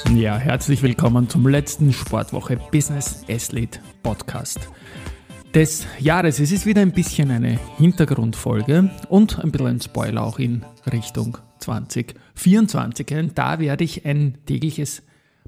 Sport. 0.00 0.16
Ja, 0.16 0.36
herzlich 0.36 0.82
willkommen 0.82 1.28
zum 1.28 1.46
letzten 1.46 1.92
Sportwoche 1.92 2.58
Business 2.70 3.24
Athlete 3.28 3.80
Podcast 4.02 4.68
des 5.54 5.86
Jahres. 5.98 6.40
Es 6.40 6.52
ist 6.52 6.66
wieder 6.66 6.82
ein 6.82 6.92
bisschen 6.92 7.30
eine 7.30 7.58
Hintergrundfolge 7.76 8.90
und 9.08 9.38
ein 9.38 9.50
bisschen 9.50 9.66
ein 9.66 9.80
Spoiler 9.80 10.24
auch 10.24 10.38
in 10.38 10.64
Richtung 10.90 11.38
2024. 11.58 13.06
Denn 13.06 13.32
da 13.34 13.58
werde 13.58 13.84
ich 13.84 14.04
ein 14.04 14.38
tägliches 14.46 15.02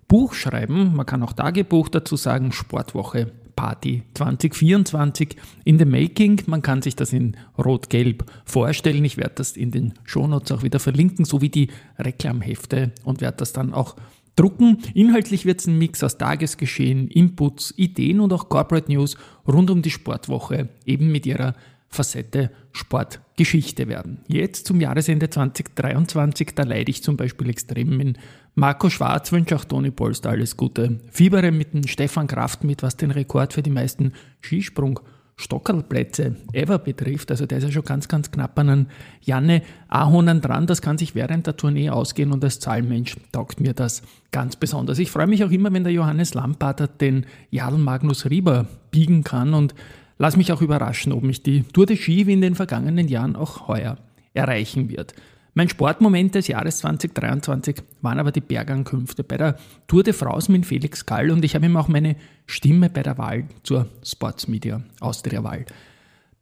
Buch 0.09 0.35
schreiben. 0.35 0.95
Man 0.95 1.07
kann 1.07 1.23
auch 1.23 1.33
Tagebuch 1.33 1.89
dazu 1.89 2.17
sagen, 2.17 2.53
Sportwoche 2.53 3.33
Party 3.57 4.03
2024 4.15 5.37
in 5.65 5.79
the 5.79 5.85
making. 5.85 6.43
Man 6.47 6.63
kann 6.63 6.83
sich 6.83 6.97
das 6.97 7.13
in 7.13 7.37
rot-gelb 7.59 8.25
vorstellen. 8.45 9.05
Ich 9.05 9.17
werde 9.17 9.35
das 9.37 9.57
in 9.57 9.71
den 9.71 9.95
Shownotes 10.05 10.53
auch 10.53 10.63
wieder 10.63 10.81
verlinken, 10.81 11.25
sowie 11.25 11.49
die 11.49 11.69
Reklamhefte 11.99 12.93
und 13.05 13.21
werde 13.21 13.39
das 13.39 13.53
dann 13.53 13.73
auch 13.75 13.97
drucken. 14.37 14.79
Inhaltlich 14.95 15.45
wird 15.45 15.61
es 15.61 15.67
ein 15.67 15.79
Mix 15.79 16.03
aus 16.03 16.19
Tagesgeschehen, 16.19 17.09
Inputs, 17.09 17.75
Ideen 17.77 18.21
und 18.21 18.33
auch 18.33 18.49
Corporate 18.49 18.91
News 18.91 19.17
rund 19.47 19.71
um 19.71 19.83
die 19.83 19.91
Sportwoche, 19.91 20.69
eben 20.85 21.13
mit 21.13 21.27
ihrer 21.27 21.55
Facette 21.89 22.51
Sportgeschichte 22.73 23.87
werden. 23.87 24.21
Jetzt 24.27 24.67
zum 24.67 24.81
Jahresende 24.81 25.29
2023, 25.29 26.55
da 26.55 26.63
leide 26.63 26.91
ich 26.91 27.03
zum 27.03 27.19
Beispiel 27.19 27.51
extrem 27.51 28.01
in 28.01 28.17
Marco 28.55 28.89
Schwarz, 28.89 29.31
wünsche 29.31 29.57
auch 29.57 29.65
Toni 29.65 29.91
Polster 29.91 30.31
alles 30.31 30.57
Gute. 30.57 31.01
Fiebere 31.11 31.53
mit 31.53 31.75
dem 31.75 31.87
Stefan 31.87 32.27
Kraft 32.27 32.65
mit, 32.65 32.83
was 32.83 32.97
den 32.97 33.11
Rekord 33.11 33.53
für 33.53 33.63
die 33.63 33.71
meisten 33.71 34.13
Skisprung 34.41 35.01
Stockerlplätze 35.43 36.37
ever 36.53 36.79
betrifft, 36.79 37.31
also 37.31 37.47
der 37.47 37.59
ist 37.59 37.65
ja 37.65 37.73
schon 37.73 37.85
ganz, 37.85 38.09
ganz 38.09 38.31
knapp 38.31 38.59
an 38.59 38.69
einen 38.69 38.87
Janne 39.23 39.63
Ahonen 39.89 40.41
dran. 40.41 40.67
Das 40.67 40.81
kann 40.81 40.99
sich 40.99 41.15
während 41.15 41.47
der 41.47 41.57
Tournee 41.57 41.91
ausgehen 41.91 42.33
und 42.33 42.43
als 42.45 42.61
Zahlmensch 42.61 43.17
taugt 43.33 43.61
mir 43.61 43.75
das 43.75 44.03
ganz 44.31 44.57
besonders. 44.57 44.99
Ich 44.99 45.11
freue 45.11 45.27
mich 45.27 45.45
auch 45.45 45.51
immer, 45.51 45.73
wenn 45.73 45.85
der 45.85 45.93
Johannes 45.93 46.35
Lampater 46.35 46.87
den 46.87 47.27
Jarl 47.51 47.79
Magnus 47.79 48.31
Rieber 48.31 48.67
biegen 48.91 49.25
kann 49.25 49.53
und 49.53 49.75
lass 50.19 50.37
mich 50.37 50.53
auch 50.53 50.63
überraschen, 50.63 51.13
ob 51.13 51.23
mich 51.23 51.43
die 51.43 51.63
Tour 51.65 51.87
de 51.87 51.97
Ski 51.97 52.27
wie 52.27 52.33
in 52.33 52.41
den 52.41 52.55
vergangenen 52.55 53.09
Jahren 53.09 53.37
auch 53.37 53.69
heuer 53.69 53.99
erreichen 54.35 54.89
wird. 54.89 55.15
Mein 55.55 55.69
Sportmoment 55.69 56.35
des 56.35 56.49
Jahres 56.49 56.79
2023 56.79 57.83
waren 58.01 58.19
aber 58.19 58.33
die 58.33 58.41
Bergankünfte 58.41 59.23
bei 59.23 59.37
der 59.37 59.59
Tour 59.87 60.03
de 60.03 60.15
France 60.15 60.51
mit 60.51 60.65
Felix 60.65 61.05
Gall 61.05 61.31
und 61.31 61.45
ich 61.45 61.55
habe 61.55 61.67
ihm 61.67 61.77
auch 61.77 61.89
meine 61.89 62.17
Stimme 62.47 62.89
bei 62.89 63.03
der 63.03 63.19
Wahl 63.19 63.45
zur 63.63 63.87
Sportsmedia 64.03 64.81
Austria-Wahl 65.01 65.67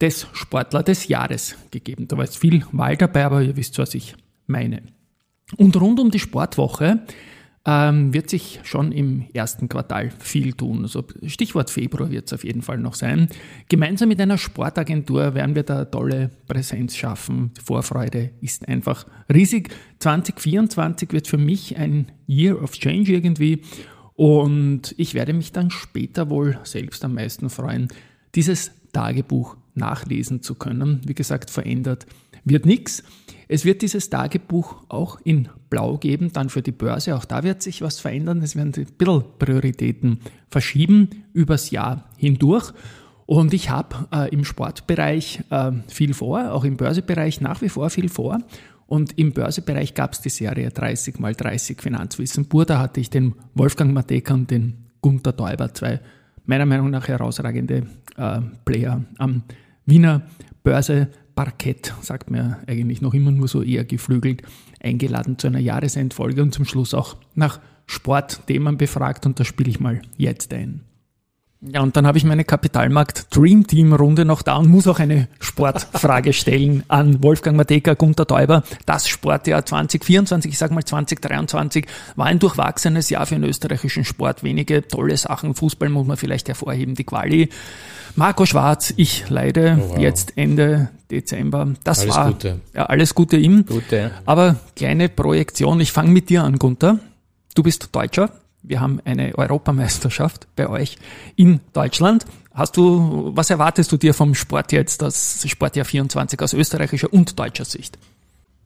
des 0.00 0.28
Sportler 0.32 0.84
des 0.84 1.08
Jahres 1.08 1.56
gegeben. 1.72 2.06
Da 2.06 2.16
war 2.16 2.24
jetzt 2.24 2.38
viel 2.38 2.64
Wahl 2.70 2.96
dabei, 2.96 3.24
aber 3.24 3.42
ihr 3.42 3.56
wisst, 3.56 3.78
was 3.78 3.94
ich 3.94 4.14
meine. 4.46 4.82
Und 5.56 5.78
rund 5.80 5.98
um 5.98 6.12
die 6.12 6.20
Sportwoche 6.20 7.00
ähm, 7.66 8.14
wird 8.14 8.30
sich 8.30 8.60
schon 8.62 8.90
im 8.90 9.26
ersten 9.34 9.68
Quartal 9.68 10.10
viel 10.18 10.54
tun. 10.54 10.82
Also 10.82 11.04
Stichwort 11.26 11.68
Februar 11.68 12.10
wird 12.10 12.26
es 12.26 12.32
auf 12.32 12.44
jeden 12.44 12.62
Fall 12.62 12.78
noch 12.78 12.94
sein. 12.94 13.28
Gemeinsam 13.68 14.08
mit 14.08 14.20
einer 14.20 14.38
Sportagentur 14.38 15.34
werden 15.34 15.54
wir 15.54 15.62
da 15.62 15.84
tolle 15.84 16.30
Präsenz 16.46 16.96
schaffen. 16.96 17.52
Die 17.58 17.60
Vorfreude 17.60 18.30
ist 18.40 18.66
einfach 18.66 19.06
riesig. 19.32 19.70
2024 19.98 21.12
wird 21.12 21.28
für 21.28 21.38
mich 21.38 21.76
ein 21.76 22.10
Year 22.26 22.62
of 22.62 22.72
Change 22.72 23.12
irgendwie 23.12 23.62
und 24.14 24.94
ich 24.96 25.14
werde 25.14 25.32
mich 25.32 25.52
dann 25.52 25.70
später 25.70 26.30
wohl 26.30 26.58
selbst 26.64 27.04
am 27.04 27.14
meisten 27.14 27.50
freuen, 27.50 27.88
dieses 28.34 28.70
Tagebuch 28.92 29.56
nachlesen 29.74 30.42
zu 30.42 30.54
können. 30.54 31.00
Wie 31.06 31.14
gesagt, 31.14 31.50
verändert 31.50 32.06
wird 32.44 32.66
nichts. 32.66 33.02
Es 33.52 33.64
wird 33.64 33.82
dieses 33.82 34.10
Tagebuch 34.10 34.76
auch 34.88 35.18
in 35.24 35.48
Blau 35.70 35.96
geben, 35.96 36.32
dann 36.32 36.50
für 36.50 36.62
die 36.62 36.70
Börse. 36.70 37.16
Auch 37.16 37.24
da 37.24 37.42
wird 37.42 37.64
sich 37.64 37.82
was 37.82 37.98
verändern. 37.98 38.42
Es 38.42 38.54
werden 38.54 38.72
ein 38.76 38.86
bisschen 38.96 39.24
Prioritäten 39.40 40.20
verschieben 40.48 41.24
übers 41.32 41.72
Jahr 41.72 42.08
hindurch. 42.16 42.72
Und 43.26 43.52
ich 43.52 43.68
habe 43.68 44.06
äh, 44.12 44.32
im 44.32 44.44
Sportbereich 44.44 45.42
äh, 45.50 45.72
viel 45.88 46.14
vor, 46.14 46.52
auch 46.52 46.62
im 46.62 46.76
Börsebereich 46.76 47.40
nach 47.40 47.60
wie 47.60 47.68
vor 47.68 47.90
viel 47.90 48.08
vor. 48.08 48.38
Und 48.86 49.18
im 49.18 49.32
Börsebereich 49.32 49.94
gab 49.94 50.12
es 50.12 50.20
die 50.20 50.28
Serie 50.28 50.70
30 50.70 51.18
mal 51.18 51.34
30 51.34 51.82
Finanzwissen 51.82 52.48
pur. 52.48 52.64
Da 52.66 52.78
hatte 52.78 53.00
ich 53.00 53.10
den 53.10 53.34
Wolfgang 53.54 53.92
Mateka 53.92 54.32
und 54.32 54.48
den 54.52 54.86
Gunther 55.00 55.32
Däuber, 55.32 55.74
zwei 55.74 55.98
meiner 56.46 56.66
Meinung 56.66 56.90
nach 56.90 57.08
herausragende 57.08 57.88
äh, 58.16 58.40
Player 58.64 59.04
am 59.18 59.42
Wiener 59.90 60.22
Börse 60.62 61.08
Parkett, 61.34 61.94
sagt 62.00 62.30
mir 62.30 62.58
eigentlich 62.66 63.00
noch 63.00 63.14
immer 63.14 63.30
nur 63.30 63.48
so 63.48 63.62
eher 63.62 63.84
geflügelt, 63.84 64.42
eingeladen 64.82 65.38
zu 65.38 65.46
einer 65.46 65.58
Jahresendfolge 65.58 66.42
und 66.42 66.52
zum 66.52 66.64
Schluss 66.64 66.94
auch 66.94 67.16
nach 67.34 67.60
Sportthemen 67.86 68.76
befragt 68.76 69.26
und 69.26 69.40
da 69.40 69.44
spiele 69.44 69.70
ich 69.70 69.80
mal 69.80 70.00
jetzt 70.16 70.52
ein. 70.52 70.82
Ja, 71.62 71.82
und 71.82 71.94
dann 71.94 72.06
habe 72.06 72.16
ich 72.16 72.24
meine 72.24 72.44
Kapitalmarkt 72.44 73.36
Dream 73.36 73.66
Team 73.66 73.92
Runde 73.92 74.24
noch 74.24 74.40
da 74.40 74.56
und 74.56 74.68
muss 74.70 74.86
auch 74.86 74.98
eine 74.98 75.28
Sportfrage 75.40 76.32
stellen 76.34 76.84
an 76.88 77.22
Wolfgang 77.22 77.54
Mateka, 77.54 77.92
Gunter 77.92 78.26
Täuber. 78.26 78.62
Das 78.86 79.08
Sportjahr 79.08 79.66
2024, 79.66 80.52
ich 80.52 80.56
sage 80.56 80.72
mal 80.72 80.84
2023, 80.84 81.86
war 82.16 82.26
ein 82.26 82.38
durchwachsenes 82.38 83.10
Jahr 83.10 83.26
für 83.26 83.34
den 83.34 83.44
österreichischen 83.44 84.06
Sport. 84.06 84.42
Wenige 84.42 84.88
tolle 84.88 85.14
Sachen. 85.18 85.54
Fußball 85.54 85.90
muss 85.90 86.06
man 86.06 86.16
vielleicht 86.16 86.48
hervorheben, 86.48 86.94
die 86.94 87.04
Quali. 87.04 87.50
Marco 88.16 88.46
Schwarz, 88.46 88.94
ich 88.96 89.28
leide 89.28 89.78
oh, 89.80 89.90
wow. 89.90 89.98
jetzt 89.98 90.32
Ende 90.36 90.88
Dezember. 91.10 91.68
Das 91.84 92.00
alles 92.00 92.16
war 92.16 92.26
Gute. 92.28 92.60
Ja, 92.74 92.86
alles 92.86 93.14
Gute 93.14 93.36
ihm. 93.36 93.66
Gute. 93.66 94.12
Aber 94.24 94.56
kleine 94.76 95.10
Projektion. 95.10 95.78
Ich 95.80 95.92
fange 95.92 96.10
mit 96.10 96.30
dir 96.30 96.42
an, 96.42 96.58
Gunter. 96.58 97.00
Du 97.54 97.62
bist 97.62 97.90
Deutscher, 97.92 98.30
wir 98.62 98.80
haben 98.80 99.00
eine 99.04 99.36
Europameisterschaft 99.36 100.46
bei 100.56 100.68
euch 100.68 100.96
in 101.36 101.60
Deutschland. 101.72 102.24
Hast 102.52 102.76
du, 102.76 103.32
was 103.34 103.50
erwartest 103.50 103.90
du 103.92 103.96
dir 103.96 104.12
vom 104.12 104.34
Sport 104.34 104.72
jetzt, 104.72 105.02
das 105.02 105.44
Sportjahr 105.46 105.84
24 105.84 106.40
aus 106.42 106.52
österreichischer 106.52 107.12
und 107.12 107.38
deutscher 107.38 107.64
Sicht? 107.64 107.98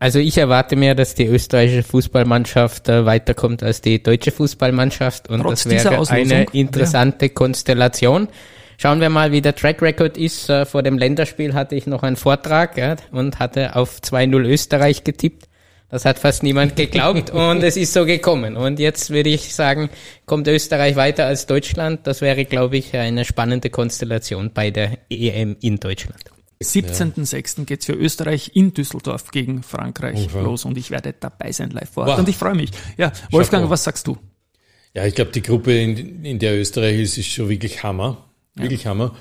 Also 0.01 0.19
ich 0.19 0.37
erwarte 0.37 0.77
mir, 0.77 0.95
dass 0.95 1.15
die 1.15 1.27
österreichische 1.27 1.83
Fußballmannschaft 1.83 2.89
äh, 2.89 3.07
weiterkommt 3.07 3.63
als 3.63 3.81
die 3.81 4.03
deutsche 4.03 4.33
Fußballmannschaft 4.33 5.31
und 5.31 5.43
Trotz 5.43 5.65
das 5.65 5.85
wäre 5.85 6.11
eine 6.11 6.45
interessante 6.53 7.27
ja. 7.27 7.33
Konstellation. 7.33 8.29
Schauen 8.77 9.01
wir 9.01 9.09
mal, 9.09 9.33
wie 9.33 9.41
der 9.41 9.55
Track 9.55 9.81
Record 9.81 10.19
ist. 10.19 10.51
Äh, 10.51 10.67
vor 10.67 10.83
dem 10.83 10.99
Länderspiel 10.99 11.55
hatte 11.55 11.77
ich 11.77 11.87
noch 11.87 12.03
einen 12.03 12.17
Vortrag 12.17 12.77
ja, 12.77 12.97
und 13.13 13.39
hatte 13.39 13.77
auf 13.77 14.01
2-0 14.01 14.45
Österreich 14.45 15.05
getippt. 15.05 15.47
Das 15.89 16.05
hat 16.05 16.19
fast 16.19 16.43
niemand 16.43 16.77
geglaubt 16.77 17.31
und 17.31 17.63
es 17.63 17.77
ist 17.77 17.93
so 17.93 18.05
gekommen. 18.05 18.57
Und 18.57 18.81
jetzt 18.81 19.11
würde 19.11 19.31
ich 19.31 19.55
sagen, 19.55 19.91
kommt 20.27 20.49
Österreich 20.49 20.97
weiter 20.97 21.27
als 21.27 21.47
Deutschland. 21.47 22.07
Das 22.07 22.21
wäre, 22.21 22.45
glaube 22.45 22.79
ich, 22.79 22.95
eine 22.97 23.25
spannende 23.25 23.71
Konstellation 23.71 24.51
bei 24.53 24.71
der 24.71 24.99
EM 25.09 25.57
in 25.61 25.79
Deutschland. 25.79 26.25
17.06. 26.63 27.65
geht's 27.65 27.87
für 27.87 27.93
Österreich 27.93 28.53
in 28.55 28.73
Düsseldorf 28.73 29.31
gegen 29.31 29.63
Frankreich 29.63 30.29
okay. 30.31 30.43
los 30.43 30.65
und 30.65 30.79
ich 30.79 30.91
werde 30.91 31.15
dabei 31.19 31.53
sein 31.53 31.71
live 31.71 31.91
vor 31.91 32.05
Ort 32.05 32.13
wow. 32.13 32.19
und 32.21 32.29
ich 32.29 32.37
freue 32.37 32.55
mich. 32.55 32.71
Ja, 32.97 33.13
Wolfgang, 33.31 33.69
was 33.71 33.85
sagst 33.85 34.07
du? 34.07 34.17
Ja, 34.95 35.05
ich 35.05 35.15
glaube, 35.15 35.33
die 35.33 35.43
Gruppe, 35.43 35.77
in, 35.77 36.25
in, 36.25 36.39
der 36.39 36.59
Österreich 36.59 37.01
ist, 37.01 37.19
ist 37.19 37.29
schon 37.29 37.49
wirklich 37.49 37.83
Hammer. 37.83 38.25
Wirklich 38.55 38.85
ja. 38.85 38.91
Hammer. 38.91 39.17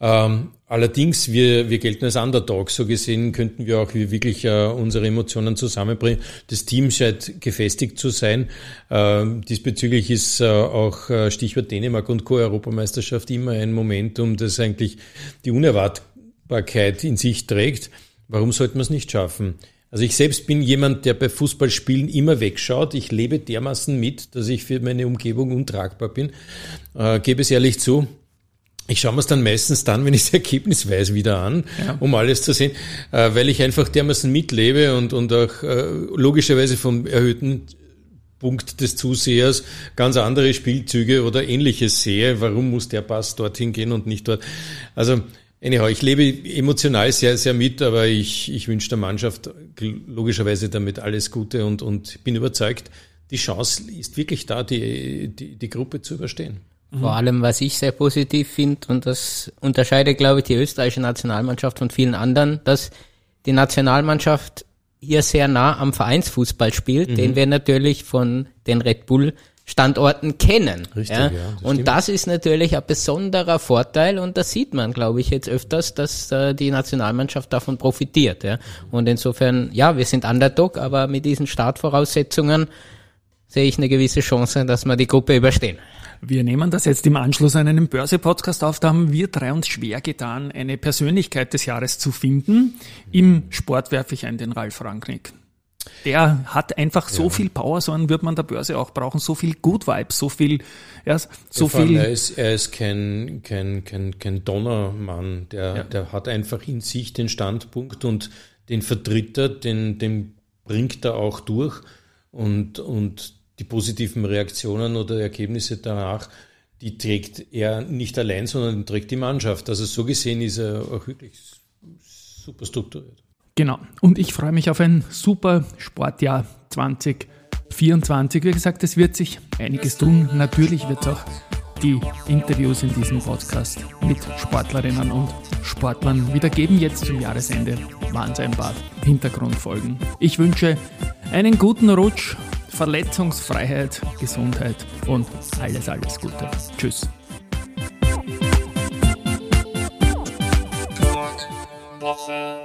Ähm, 0.00 0.52
allerdings, 0.74 1.30
wir, 1.30 1.70
wir 1.70 1.78
gelten 1.78 2.04
als 2.04 2.16
Underdog. 2.16 2.68
So 2.68 2.84
gesehen 2.84 3.30
könnten 3.30 3.66
wir 3.66 3.78
auch 3.78 3.94
wirklich 3.94 4.44
äh, 4.44 4.66
unsere 4.66 5.06
Emotionen 5.06 5.54
zusammenbringen. 5.54 6.20
Das 6.48 6.64
Team 6.64 6.90
scheint 6.90 7.40
gefestigt 7.40 7.96
zu 7.96 8.10
sein. 8.10 8.50
Ähm, 8.90 9.42
diesbezüglich 9.42 10.10
ist 10.10 10.40
äh, 10.40 10.46
auch 10.46 11.08
äh, 11.10 11.30
Stichwort 11.30 11.70
Dänemark 11.70 12.08
und 12.08 12.24
Co-Europameisterschaft 12.24 13.30
immer 13.30 13.52
ein 13.52 13.72
Momentum, 13.72 14.36
das 14.36 14.58
eigentlich 14.58 14.98
die 15.44 15.52
Unerwartbarkeit 15.52 17.04
in 17.04 17.16
sich 17.16 17.46
trägt. 17.46 17.90
Warum 18.26 18.50
sollte 18.50 18.74
man 18.74 18.82
es 18.82 18.90
nicht 18.90 19.12
schaffen? 19.12 19.54
Also 19.92 20.04
ich 20.04 20.16
selbst 20.16 20.48
bin 20.48 20.60
jemand, 20.60 21.04
der 21.04 21.14
bei 21.14 21.28
Fußballspielen 21.28 22.08
immer 22.08 22.40
wegschaut. 22.40 22.94
Ich 22.94 23.12
lebe 23.12 23.38
dermaßen 23.38 23.98
mit, 23.98 24.34
dass 24.34 24.48
ich 24.48 24.64
für 24.64 24.80
meine 24.80 25.06
Umgebung 25.06 25.52
untragbar 25.52 26.08
bin. 26.08 26.32
Äh, 26.94 27.20
gebe 27.20 27.42
es 27.42 27.52
ehrlich 27.52 27.78
zu. 27.78 28.08
Ich 28.86 29.00
schaue 29.00 29.12
mir 29.12 29.20
es 29.20 29.26
dann 29.26 29.42
meistens 29.42 29.84
dann, 29.84 30.04
wenn 30.04 30.14
ich 30.14 30.24
das 30.24 30.32
Ergebnis 30.34 30.88
weiß, 30.88 31.14
wieder 31.14 31.38
an, 31.38 31.64
ja. 31.78 31.96
um 32.00 32.14
alles 32.14 32.42
zu 32.42 32.52
sehen, 32.52 32.72
äh, 33.12 33.30
weil 33.34 33.48
ich 33.48 33.62
einfach 33.62 33.88
dermaßen 33.88 34.30
mitlebe 34.30 34.96
und, 34.96 35.12
und 35.12 35.32
auch 35.32 35.62
äh, 35.62 35.84
logischerweise 36.14 36.76
vom 36.76 37.06
erhöhten 37.06 37.62
Punkt 38.38 38.82
des 38.82 38.96
Zusehers 38.96 39.64
ganz 39.96 40.18
andere 40.18 40.52
Spielzüge 40.52 41.24
oder 41.24 41.48
ähnliches 41.48 42.02
sehe. 42.02 42.42
Warum 42.42 42.70
muss 42.70 42.88
der 42.88 43.00
Pass 43.00 43.36
dorthin 43.36 43.72
gehen 43.72 43.90
und 43.90 44.06
nicht 44.06 44.28
dort? 44.28 44.42
Also, 44.94 45.22
anyhow, 45.62 45.88
ich 45.88 46.02
lebe 46.02 46.46
emotional 46.50 47.10
sehr, 47.10 47.38
sehr 47.38 47.54
mit, 47.54 47.80
aber 47.80 48.06
ich, 48.06 48.52
ich 48.52 48.68
wünsche 48.68 48.90
der 48.90 48.98
Mannschaft 48.98 49.48
logischerweise 49.80 50.68
damit 50.68 50.98
alles 50.98 51.30
Gute 51.30 51.64
und, 51.64 51.80
und 51.80 52.22
bin 52.22 52.36
überzeugt, 52.36 52.90
die 53.30 53.36
Chance 53.36 53.90
ist 53.90 54.18
wirklich 54.18 54.44
da, 54.44 54.62
die, 54.62 55.28
die, 55.28 55.56
die 55.56 55.70
Gruppe 55.70 56.02
zu 56.02 56.14
überstehen. 56.14 56.60
Vor 57.00 57.14
allem, 57.14 57.42
was 57.42 57.60
ich 57.60 57.78
sehr 57.78 57.92
positiv 57.92 58.50
finde, 58.50 58.86
und 58.88 59.06
das 59.06 59.52
unterscheidet, 59.60 60.18
glaube 60.18 60.40
ich, 60.40 60.46
die 60.46 60.54
österreichische 60.54 61.00
Nationalmannschaft 61.00 61.78
von 61.78 61.90
vielen 61.90 62.14
anderen, 62.14 62.60
dass 62.64 62.90
die 63.46 63.52
Nationalmannschaft 63.52 64.64
hier 65.00 65.22
sehr 65.22 65.48
nah 65.48 65.78
am 65.78 65.92
Vereinsfußball 65.92 66.72
spielt, 66.72 67.10
mhm. 67.10 67.14
den 67.16 67.36
wir 67.36 67.46
natürlich 67.46 68.04
von 68.04 68.46
den 68.66 68.80
Red 68.80 69.06
Bull 69.06 69.34
Standorten 69.66 70.36
kennen. 70.36 70.86
Richtig, 70.94 71.16
ja. 71.16 71.26
ja 71.26 71.30
das 71.30 71.62
und 71.62 71.74
stimmt. 71.76 71.88
das 71.88 72.08
ist 72.10 72.26
natürlich 72.26 72.76
ein 72.76 72.82
besonderer 72.86 73.58
Vorteil 73.58 74.18
und 74.18 74.36
das 74.36 74.50
sieht 74.50 74.74
man, 74.74 74.92
glaube 74.92 75.20
ich, 75.22 75.30
jetzt 75.30 75.48
öfters, 75.48 75.94
dass 75.94 76.30
äh, 76.32 76.54
die 76.54 76.70
Nationalmannschaft 76.70 77.50
davon 77.50 77.78
profitiert. 77.78 78.44
Ja. 78.44 78.58
Und 78.90 79.08
insofern, 79.08 79.70
ja, 79.72 79.96
wir 79.96 80.04
sind 80.04 80.26
Underdog, 80.26 80.76
aber 80.76 81.06
mit 81.06 81.24
diesen 81.24 81.46
Startvoraussetzungen 81.46 82.68
sehe 83.54 83.68
ich 83.68 83.78
eine 83.78 83.88
gewisse 83.88 84.18
Chance, 84.18 84.66
dass 84.66 84.84
wir 84.84 84.96
die 84.96 85.06
Gruppe 85.06 85.36
überstehen. 85.36 85.78
Wir 86.20 86.42
nehmen 86.42 86.72
das 86.72 86.86
jetzt 86.86 87.06
im 87.06 87.14
Anschluss 87.14 87.54
an 87.54 87.68
einen 87.68 87.86
Börse-Podcast 87.86 88.64
auf. 88.64 88.80
Da 88.80 88.88
haben 88.88 89.12
wir 89.12 89.28
drei 89.28 89.52
uns 89.52 89.68
schwer 89.68 90.00
getan, 90.00 90.50
eine 90.50 90.76
Persönlichkeit 90.76 91.52
des 91.54 91.64
Jahres 91.64 92.00
zu 92.00 92.10
finden. 92.10 92.74
Im 93.12 93.44
Sport 93.50 93.92
werfe 93.92 94.14
ich 94.14 94.26
ein 94.26 94.38
den 94.38 94.50
Ralf 94.50 94.80
Rangnick. 94.80 95.32
Der 96.04 96.44
hat 96.46 96.76
einfach 96.78 97.08
so 97.08 97.24
ja. 97.24 97.28
viel 97.28 97.48
Power, 97.48 97.80
so 97.80 97.92
einen 97.92 98.08
wird 98.08 98.24
man 98.24 98.34
der 98.34 98.42
Börse 98.42 98.76
auch 98.76 98.90
brauchen, 98.90 99.20
so 99.20 99.36
viel 99.36 99.54
Good 99.54 99.86
Vibes, 99.86 100.18
so 100.18 100.28
viel, 100.28 100.60
ja, 101.04 101.16
so 101.50 101.68
viel. 101.68 101.96
Er 101.96 102.08
ist, 102.08 102.30
er 102.30 102.54
ist 102.54 102.72
kein, 102.72 103.42
kein, 103.44 103.84
kein, 103.84 104.18
kein 104.18 104.44
Donnermann, 104.44 105.46
der, 105.50 105.76
ja. 105.76 105.84
der 105.84 106.10
hat 106.10 106.26
einfach 106.26 106.66
in 106.66 106.80
sich 106.80 107.12
den 107.12 107.28
Standpunkt 107.28 108.04
und 108.04 108.30
den 108.70 108.82
vertritt 108.82 109.38
er, 109.38 109.50
den, 109.50 109.98
den 109.98 110.34
bringt 110.64 111.04
er 111.04 111.16
auch 111.16 111.38
durch 111.40 111.82
und, 112.32 112.80
und 112.80 113.43
die 113.58 113.64
positiven 113.64 114.24
Reaktionen 114.24 114.96
oder 114.96 115.20
Ergebnisse 115.20 115.76
danach, 115.78 116.28
die 116.80 116.98
trägt 116.98 117.52
er 117.52 117.82
nicht 117.82 118.18
allein, 118.18 118.46
sondern 118.46 118.84
trägt 118.84 119.10
die 119.10 119.16
Mannschaft. 119.16 119.68
Also 119.68 119.84
so 119.84 120.04
gesehen 120.04 120.40
ist 120.42 120.58
er 120.58 120.82
auch 120.82 121.06
wirklich 121.06 121.38
super 122.44 122.66
strukturiert. 122.66 123.22
Genau. 123.54 123.78
Und 124.00 124.18
ich 124.18 124.32
freue 124.32 124.52
mich 124.52 124.68
auf 124.68 124.80
ein 124.80 125.04
super 125.10 125.64
Sportjahr 125.78 126.44
2024. 126.70 128.42
Wie 128.44 128.50
gesagt, 128.50 128.82
es 128.82 128.96
wird 128.96 129.14
sich 129.14 129.38
einiges 129.58 129.96
tun. 129.96 130.28
Natürlich 130.34 130.88
wird 130.88 131.02
es 131.02 131.08
auch 131.08 131.24
die 131.82 132.00
Interviews 132.26 132.82
in 132.82 132.92
diesem 132.94 133.20
Podcast 133.20 133.78
mit 134.02 134.18
Sportlerinnen 134.38 135.10
und 135.12 135.28
Sportlern 135.62 136.32
wieder 136.34 136.50
geben. 136.50 136.78
Jetzt 136.78 137.04
zum 137.04 137.20
Jahresende 137.20 137.78
waren 138.12 138.32
es 138.32 138.40
ein 138.40 138.52
paar 138.52 138.74
Hintergrundfolgen. 139.04 139.98
Ich 140.18 140.38
wünsche 140.38 140.76
einen 141.30 141.58
guten 141.58 141.90
Rutsch 141.90 142.36
Verletzungsfreiheit, 142.74 144.00
Gesundheit 144.18 144.76
und 145.06 145.26
alles, 145.60 145.88
alles 145.88 146.20
Gute. 146.20 146.50
Tschüss. 146.76 147.08
Woche. 152.00 152.60